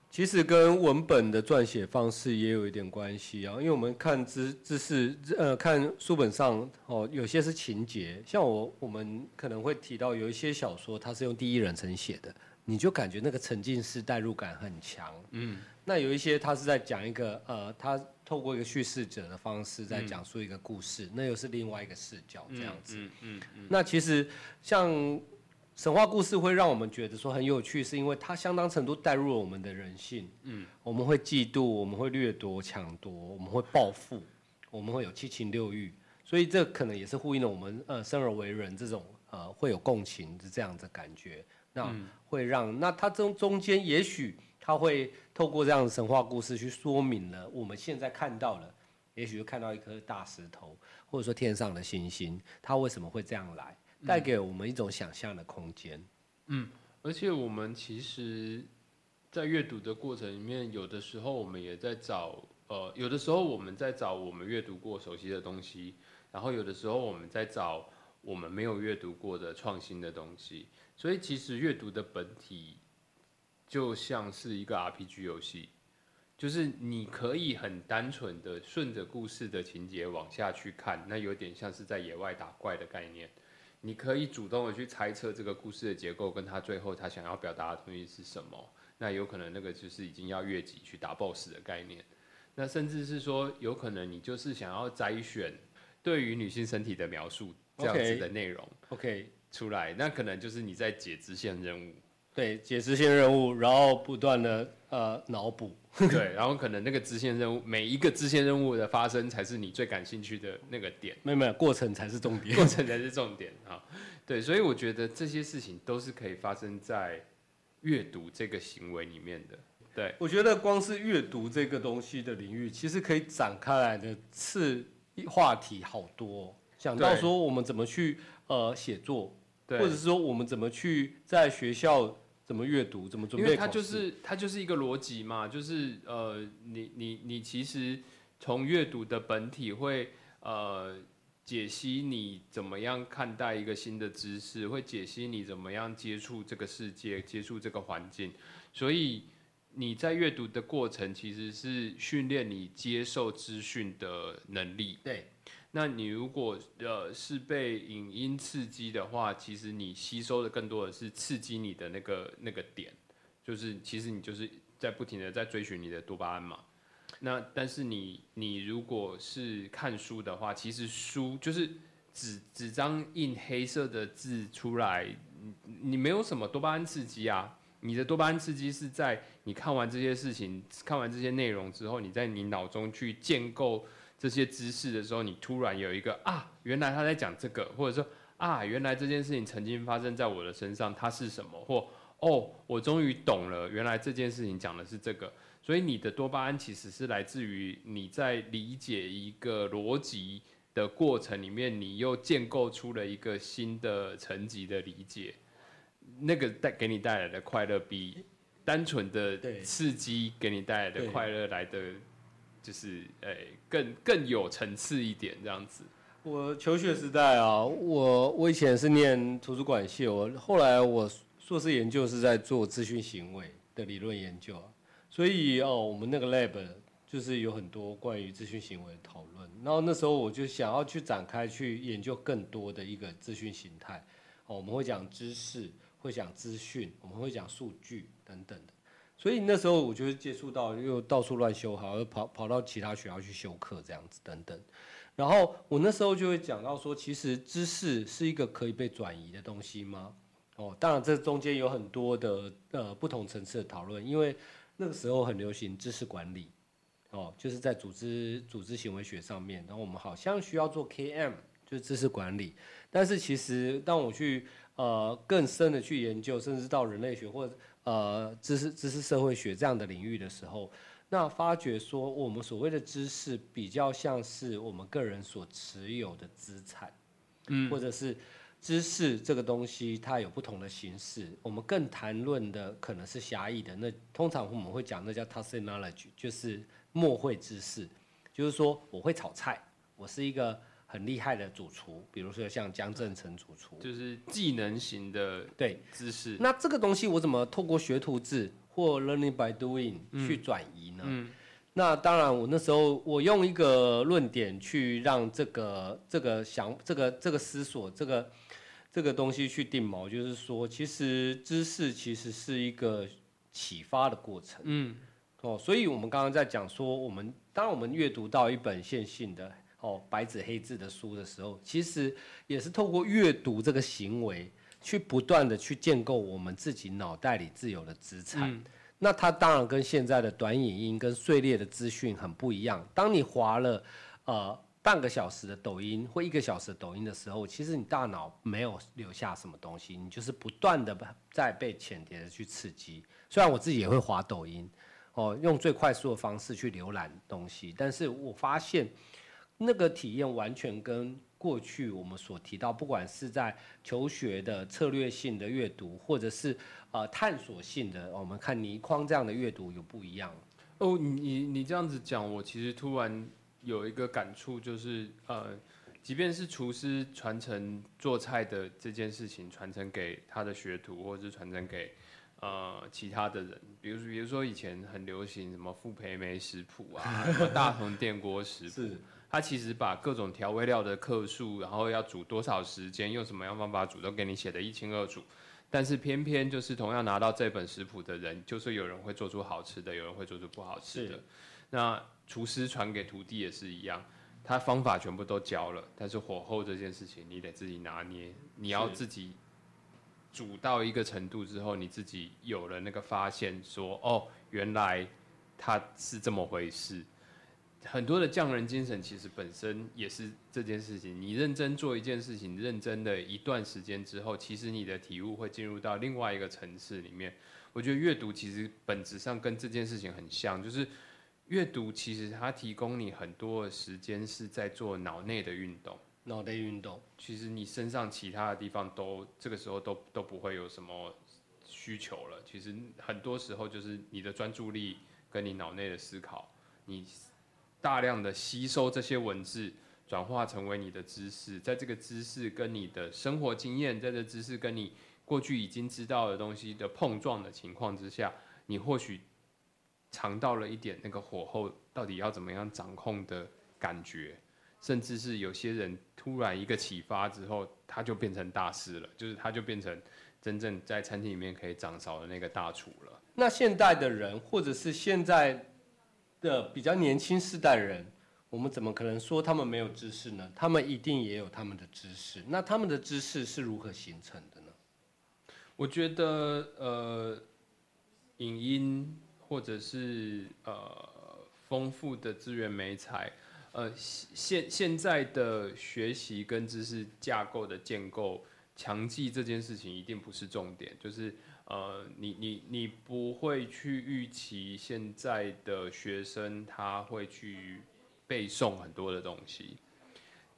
[0.09, 15.13] 其实跟文本的撰写方式也有一点关系啊，因为我们看知知识，呃，看书本上哦，有些是情节，像我我们可能会提到有一些小说，它是用第一人称写的，你就感觉那个沉浸式代入感很强。
[15.31, 22.97] 嗯，那有一些它是在讲一个呃，它透过一个叙事者的方式在讲述一个故事，那又是另外一个视角这样子。
[22.97, 24.29] 嗯嗯嗯那其实
[24.61, 24.91] 像
[25.77, 30.29] 神话故事会让我们觉得说很有趣，是因为它相当程度带入了我们的人性。
[30.43, 34.21] 嗯，我们会嫉妒，我们会掠夺、抢夺，我们会报复，
[34.69, 35.93] 我们会有七情六欲，
[36.25, 41.45] 所以这可能也是呼应了我们呃生而为人这种呃会有共情的这样的感觉。
[41.71, 44.37] 那会让那它中中间也许
[44.67, 48.75] 它会透过这样的神话故事去说明了我们现在看到了，
[49.15, 53.77] 也许就看到一颗大石头，或者说天上的星星，它为什么会这样来？
[54.05, 56.03] 带给我们一种想象的空间。
[56.47, 56.67] 嗯
[57.01, 58.61] 而且我们其实，
[59.31, 65.95] 在阅读的过程里面，有的时候我们也在找，呃，有的时候我们在找我们阅读过熟悉的东西，
[66.29, 70.67] 然后有的时候我们在找我们没有阅读过的创新的东西。
[70.97, 72.77] 所以其实阅读的本体
[73.67, 75.69] 就像是一个 RPG 游戏，
[76.37, 83.29] 就是你可以很单纯的顺着故事的情节往下去看，那有点像是在野外打怪的概念。
[83.81, 88.73] 你可以主动的去猜测这个故事的结构，跟他最后他想要表达的东西是什么。
[88.97, 92.03] 那有可能那个就是已经要越级去打 BOSS 的概念。
[92.55, 95.53] 那甚至是说，有可能你就是想要摘选
[96.01, 101.93] 对于女性身体的描述这样子的内容 OK，出来，那可能就是你在解支线任务。
[102.37, 105.75] 对，解支线任务，然后不断的呃脑补。
[105.97, 111.17] 对，然后可能那个支线任务，每一个支线任务的发生才是你最感兴趣的那个点。
[111.23, 112.53] 没有没有，过程才是重点。
[112.55, 113.83] 过程才是重点啊。
[114.23, 117.19] 对，所以我觉得这些事情都是可以发生在
[117.81, 119.57] 阅读这个行为里面的。
[119.95, 124.85] 对，我觉得光是阅读这个东西的领域，其实可以展开来的次
[125.25, 129.35] 话题好多，想到说我们怎么去呃写作，
[129.65, 132.15] 对，或者是说我们怎么去在学校
[132.47, 133.81] 怎么阅读，怎么准因为它就。
[133.81, 137.99] 是它就是一个逻辑嘛，就是呃，你你你其实
[138.39, 140.97] 从阅读的本体会呃
[141.43, 148.31] 解析你怎么样看待一个新的知识，会解析你怎么样接触这个世界、接触这个环境，
[148.73, 149.23] 所以
[149.73, 154.97] 你在阅读的过程其实是训练你接受资讯的能力。
[155.03, 155.27] 对，
[155.77, 162.91] 那你如果呃是被影音刺激的话，其实你吸收的更多的是刺激你的那个那个点，
[163.43, 164.49] 就是其实你就是
[164.79, 166.61] 在不停的在追寻你的多巴胺嘛。
[167.19, 171.69] 那但是你你如果是看书的话，其实书就是
[172.11, 175.15] 纸纸张印黑色的字出来，
[175.63, 177.55] 你你没有什么多巴胺刺激啊。
[177.81, 183.85] 你的多巴胺刺激是在你看完这些事情、看完这些内容之后，你在你脑中去建构
[184.17, 191.59] 这些知识的时候，你突然有一个啊，原来他在讲这个，或者说啊，原来这件事情曾经发生在我的身上，它是什么？
[191.61, 191.87] 或
[192.19, 195.31] 哦，我终于懂了，原来这件事情讲的是这个。
[195.61, 200.41] 所以你的多巴胺其实是来自于你在理解一个逻辑
[200.73, 205.35] 的过程里面，你又建构出了一个新的层级的理解，
[206.21, 208.23] 那个带给你带来的快乐比
[208.63, 211.79] 单纯的对刺激给你带来的快乐来的，
[212.61, 215.83] 就是诶、更更有层次一点这样子。
[216.23, 224.61] 我求学时代啊，我我以前是念图书馆系，我后来我硕士研究是在做资讯行为的理论研究，
[225.09, 226.67] 所以哦，我们那个 lab
[227.09, 234.05] 就是有很多关于资讯行为的讨论，然后那时候我就想要去展开去研究更多的一个资讯形态，
[234.47, 238.73] 哦，我们会讲知识，会讲资讯，我们会讲数据等等的。
[239.17, 244.59] 所以那时候我就接触到，又到处乱修好，又跑跑到其他学校去修课这样子等等。
[245.15, 250.15] 然后我那时候就会讲到说，其实知识是一个可以被转移的东西吗？
[250.57, 254.35] 哦，当然这中间有很多的呃不同层次的讨论，因为
[254.75, 256.51] 那个时候很流行知识管理，
[257.09, 261.33] 哦，就是在组织组织行为学上面，然后我们好像需要做 KM，
[261.65, 262.55] 就是知识管理。
[262.91, 264.45] 但是其实当我去
[264.75, 267.57] 呃更深的去研究，甚至到人类学或者
[267.87, 270.69] 呃知识知识社会学这样的领域的时候，
[271.07, 276.91] 那发觉说我们所谓的知识比较像是我们个人所持有的资产，
[277.47, 278.17] 嗯，或者是
[278.59, 286.61] 知识这个东西它有不同的形式，我们更谈论的可能是狭义的，那通常我们会讲那叫 tacit knowledge，就是
[286.91, 287.87] 默会知识，
[288.33, 289.63] 就是说我会炒菜，
[289.95, 296.37] 我是一个很厉害的主厨，比如说像江正成主厨，就是技能型的对，知识。
[296.39, 301.03] 那这个东西我怎么透过学徒制或 learning by doing 去转移呢？
[301.05, 301.29] 嗯
[301.73, 308.31] 那当然，我那时候我用一个论点去让这个这个想这个这个思索这个
[308.91, 313.07] 这个东西去定锚，就是说，其实知识其实是一个
[313.51, 314.59] 启发的过程。
[314.63, 314.95] 嗯
[315.41, 319.53] 哦，所以我们刚刚在讲说，我们当我们阅读到一本线性的
[319.87, 322.15] 哦白纸黑字的书的时候，其实
[322.47, 328.51] 也是透过阅读这个行为，去不断的去建构我们自己脑袋里自有的资产。
[328.51, 328.63] 嗯
[328.99, 332.83] 那它当然跟现在的短影音跟碎裂的资讯很不一样。
[332.95, 333.83] 当你划了
[334.25, 340.97] 呃半个小时的抖音或一个小时的抖音的时候，其实你大脑没有留下什么东西，你就是不断的
[341.29, 343.03] 在被浅碟的去刺激。
[343.29, 344.67] 虽然我自己也会划抖音，
[345.13, 348.89] 哦，用最快速的方式去浏览东西，但是我发现
[349.57, 356.57] 那个体验完全跟过去我们所提到，不管是在求学的策略性的阅读，或者是
[356.91, 360.33] 呃探索性的，我们看倪匡这样的阅读有不一样。
[360.79, 363.27] 哦，你你你这样子讲，我其实突然
[363.61, 365.57] 有一个感触，就是呃，
[366.03, 371.91] 即便是厨师传承做菜的这件事情，传承给他的学徒，或者是传承给
[372.41, 378.95] 呃其他的人，比如说比如说以前很流行什么傅培梅食谱啊，什么大同电锅食谱，
[379.27, 385.21] 是他其实把各种调味料的克数，然后要煮多少时间，用什么样方法煮，都给你写得一清二楚。
[385.69, 391.19] 但是偏偏就是同样拿到这本食谱的人，就是有人会做出好吃的，有人会做出不好吃的。
[391.69, 394.01] 那厨师传给徒弟也是一样，
[394.45, 399.33] 他方法全部都教了，但是火候这件事情你得自己拿捏，你要自己
[400.31, 405.05] 煮到一个程度之后，你自己有了那个发现说，哦，原来
[405.57, 407.03] 它是这么回事。
[407.89, 411.19] 很多的匠人精神其实本身也是这件事情。
[411.19, 417.33] 你认真做一件事情，认真的一段时间之后，其实你的体悟会进入到另外一个层次里面。
[417.73, 420.87] 我觉得阅读其实本质上跟这件事情很像，就是
[421.47, 427.01] 阅读其实它提供你很多的时间是在做脑内的运动，脑内运动。
[427.17, 431.15] 其实你身上其他的地方都这个时候都都不会有什么
[431.63, 432.41] 需求了。
[432.43, 434.97] 其实很多时候就是你的专注力
[435.29, 436.51] 跟你脑内的思考，
[436.85, 437.05] 你
[437.81, 439.71] 大量的吸收这些文字，
[440.07, 444.93] 转化成为你的知识，在这个知识跟你的生活经验，在这知识跟你
[445.25, 448.33] 过去已经知道的东西的碰撞的情况之下，
[448.65, 449.21] 你或许
[450.11, 453.47] 尝到了一点那个火候到底要怎么样掌控的
[453.77, 454.39] 感觉，
[454.81, 460.01] 甚至是有些人突然一个启发之后，他就变成大师了，就是他就变成
[460.41, 463.21] 真正在餐厅里面可以掌勺的那个大厨了。
[463.35, 465.63] 那现代的人，或者是现在
[466.41, 468.05] 的比较年轻世代人，
[468.49, 470.51] 我们怎么可能说他们没有知识呢？
[470.55, 472.43] 他们一定也有他们的知识。
[472.47, 474.67] 那他们的知识是如何形成的呢？
[475.75, 477.41] 我觉得呃，
[478.37, 481.09] 影音或者是呃
[481.67, 483.31] 丰富的资源媒材，
[483.71, 488.43] 呃现现在的学习跟知识架构的建构，
[488.75, 491.35] 强记这件事情一定不是重点，就是
[491.67, 497.81] 呃你你你不会去预期现在的学生他会去
[498.25, 499.77] 背诵很多的东西。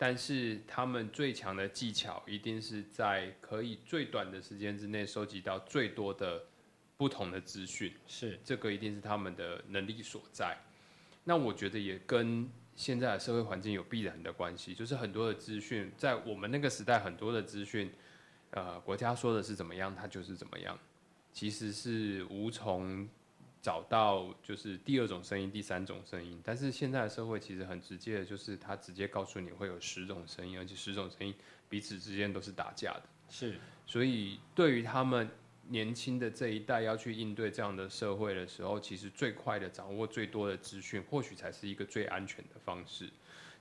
[0.01, 6.41] 但是他们最强的技巧，一定是在可以最短的时间之内收集到最多的
[6.95, 10.57] 不同的资讯，是这个一定是他们的能力所在。
[11.25, 17.91] 那我觉得也跟现在的社会环境有必然的关系，就是很多的资讯，在我们那个时代，很多的资讯，
[18.51, 20.79] 呃，国家说的是怎么样，它就是怎么样，
[21.39, 23.07] 其实是无从。
[23.61, 31.35] 找到就是第二种声音、第三种声音，但是现在的社会其实很直接的，就是他直接告诉你会有十种声音，而且十种声音
[31.67, 33.03] 彼此之间都是打架的。
[33.29, 35.29] 是，所以对于他们
[35.67, 43.09] 年轻的这一代要去应对这样的社会的时候，其实最快的掌握最多的资讯，或许才是一个最安全的方式。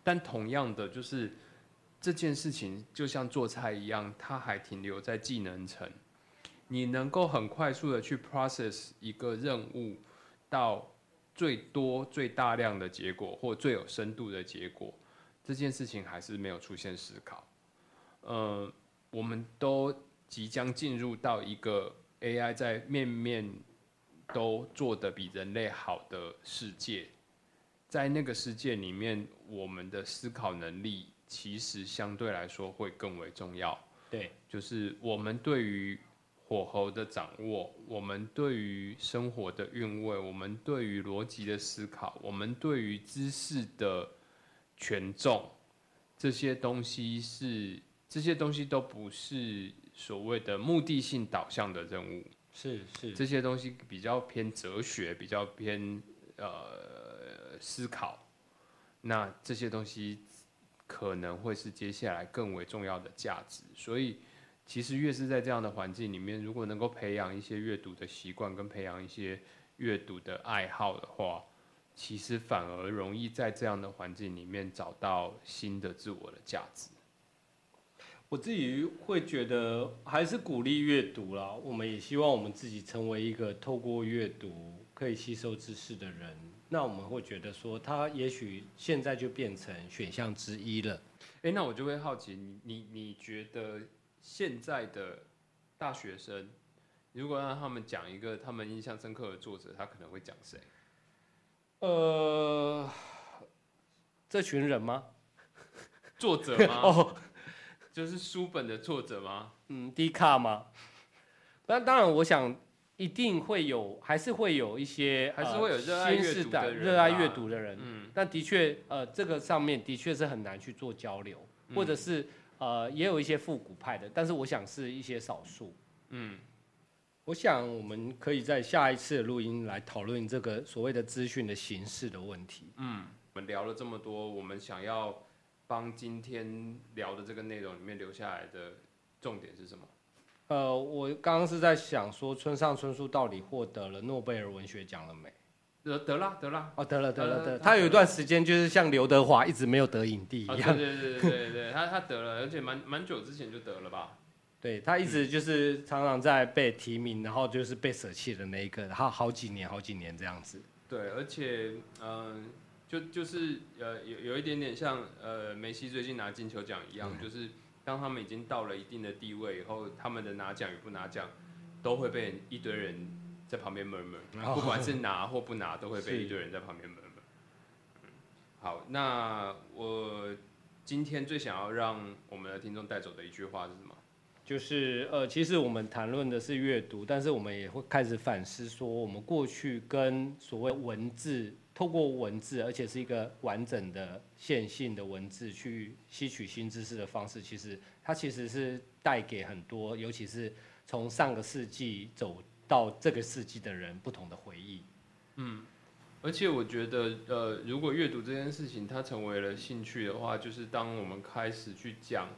[0.05, 1.33] 但同样的，就是
[2.01, 5.91] 这件事情就像做菜一样，它还停留在技能层。
[6.68, 9.96] 你能够很快速的去 process 一个任务
[10.48, 10.86] 到
[11.34, 14.92] 最多最大量的结果或最有深度的结果，
[15.42, 17.46] 这件事情还是没有出现思考。
[18.22, 18.70] 呃，
[19.10, 19.94] 我们都
[20.28, 23.50] 即将进入到一个 AI 在面面
[24.34, 27.08] 都做得比人类好的世界，
[27.88, 33.78] 在那个世界里面，我们的思考能力其实相对来说会更为重要。
[34.10, 35.98] 对，就是我们对于
[36.49, 44.09] 火候的掌握，我们对于生活的韵味，我们对于逻辑的思考，我们对于知识的
[44.78, 45.51] 权重，
[46.16, 47.78] 这些东西是
[48.09, 56.03] 这些东西都不是所谓的目的性导向的任务，是是这些东西比较偏哲学，比较偏
[56.36, 58.26] 呃思考，
[59.03, 60.24] 那这些东西
[60.86, 64.16] 可能会是接下来更为重要的价值，所以。
[64.68, 69.40] 其实越是在这样的环境里面，如果能够培养一些阅读的习惯，跟培养一些
[69.78, 71.42] 阅读的爱好的话，
[71.94, 76.90] 其实反而容易在这样的环境里面找到新的自我的价值。
[78.28, 81.50] 我自己会觉得还是鼓励阅读啦。
[81.50, 86.36] 我们也希望我们自己成为一个透过阅读可以吸收知识的人。
[86.68, 91.00] 那我们会觉得说，他也许现在就变成选项之一了。
[91.40, 93.80] 诶，那我就会好奇，你你你觉得？
[94.20, 95.20] 现在的
[95.76, 96.48] 大学生，
[97.12, 100.58] 如果让他们讲一个他们印象深刻的作者，他可能会讲谁？
[101.80, 102.90] 呃，
[104.28, 105.04] 这群人吗？
[106.18, 106.80] 作者吗？
[106.82, 107.16] 哦，
[107.92, 109.52] 就是书本的作者吗？
[109.68, 110.66] 嗯，低卡吗？
[111.66, 112.56] 那当然，我想
[112.96, 117.78] 一定会有，还是会有一些，还是会有热爱阅读的人，热爱阅读的人。
[117.80, 122.28] 嗯，但的确，呃，这个上面的确是很难去做交流，或者是。
[122.59, 125.74] 呃，也有一些复古派的，但是我想是一些少数。
[126.11, 126.38] 嗯，
[127.24, 132.72] 我想我们可以在下一次的录音来讨论这个所谓的资讯的形式的问题。
[132.76, 135.16] 嗯，我们聊了这么多，我们想要
[135.66, 138.72] 帮今天聊的这个内容里面留下来的
[139.20, 139.86] 重点是什么？
[140.48, 145.30] 呃，我刚刚是在想说，村上春树到底获得了诺贝尔文学奖了没？
[145.89, 154.18] 得得了得了哦得了得了得，他有一段时间就是像刘德华一直没有得影帝一样，对对对对对，他他得了，而且蛮蛮久之前就得了吧？
[154.61, 160.61] 对他一直就是常常在被提名，然后就是被舍弃的那一个，他好几年好几年这样子。
[160.89, 162.51] 对，而且嗯，
[162.89, 167.49] 就就是呃有有一点点像呃梅西最近拿金球奖一样，就是
[167.84, 171.28] 当他们已经到了一定的地位以后，他们的拿奖与不拿奖
[171.82, 173.09] 都会被一堆人。
[173.49, 174.20] 在旁边闷闷，
[174.55, 177.05] 不管是拿或不拿，都会被一堆人在旁边闷闷。
[178.61, 180.36] 好，那我
[180.84, 183.94] 今天最想要让我们的听众带走的一句话是什么？
[184.44, 200.53] 就是呃，其实我们谈论的是阅读，但是我们也会开始反思说，我们过去跟所谓文字，透过文字，而且是一个完整的线性的文字去吸取新知识的方式，其实它其实是带给很多，尤其是
[200.86, 204.82] 从上个世纪走到这个世纪的人不同的回忆。
[205.36, 205.64] 嗯，
[206.20, 212.28] 而且我觉得，呃，如果阅读这件事情它成为了兴趣的话，就是当我们开始去讲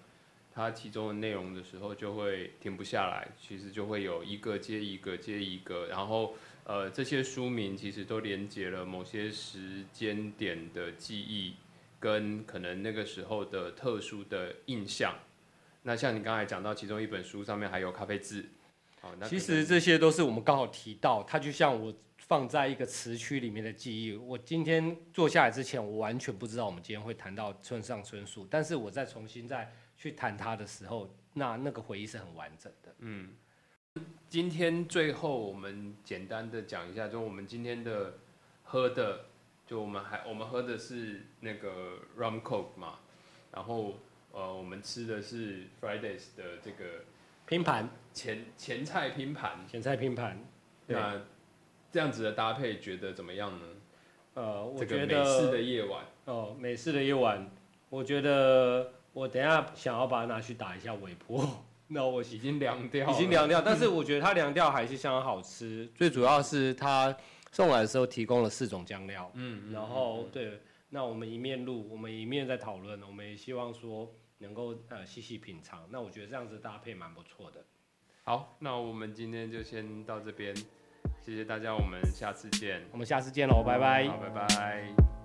[0.55, 3.29] 它其中的内容的时候，就会停不下来。
[3.41, 11.55] 其实就会有一个接一个接一个，然后呃，这些书名其实都连接了某些时间点的记忆，
[11.99, 15.15] 跟可能那个时候的特殊的印象。
[15.83, 18.45] 那像你刚才讲到，其中一本书上面还有咖啡渍。
[19.25, 24.15] 其实这些都是我们刚好提到，它就像我放在一个词区里面的记忆。
[24.15, 32.95] 我今天坐下来之前，我完全不知道我们今天会谈到村上春树，但是我再重新再去谈它的时候，那那个回忆是很完整的。
[32.99, 33.31] 嗯，
[34.29, 38.19] 今天最后我们简单的讲一下，就我们今天的
[38.63, 39.25] 喝的，
[39.67, 42.99] 就我们还我们喝的是那个 rum coke 嘛，
[43.51, 43.99] 然后
[44.31, 47.05] 呃我们吃的是 Fridays 的这个
[47.47, 50.39] 拼盘前前菜拼盘，前菜拼盘，
[50.87, 51.21] 对那
[51.91, 53.67] 这样子的搭配觉得怎么样呢？
[54.35, 57.51] 呃，我这个觉美式的夜晚，哦，美式的夜晚，
[57.89, 65.91] 我觉得我等一下想要把它拿去打一下微波， 那我已经凉掉，已经凉掉，但是我觉得它凉掉还是相当好吃。
[65.97, 67.17] 最主要是它
[67.51, 75.89] 送来的时候提供了四种酱料，嗯，嗯然后对，那我们一面录，我们一面在讨论，我们也希望说能够呃细细品尝。
[75.91, 77.65] 那我觉得这样子搭配蛮不错的。
[78.31, 80.55] 好，那我们今天就先到这边，
[81.21, 84.07] 谢谢大家，我们下次见，我们下次见喽，拜拜。
[84.07, 85.20] 好，拜拜。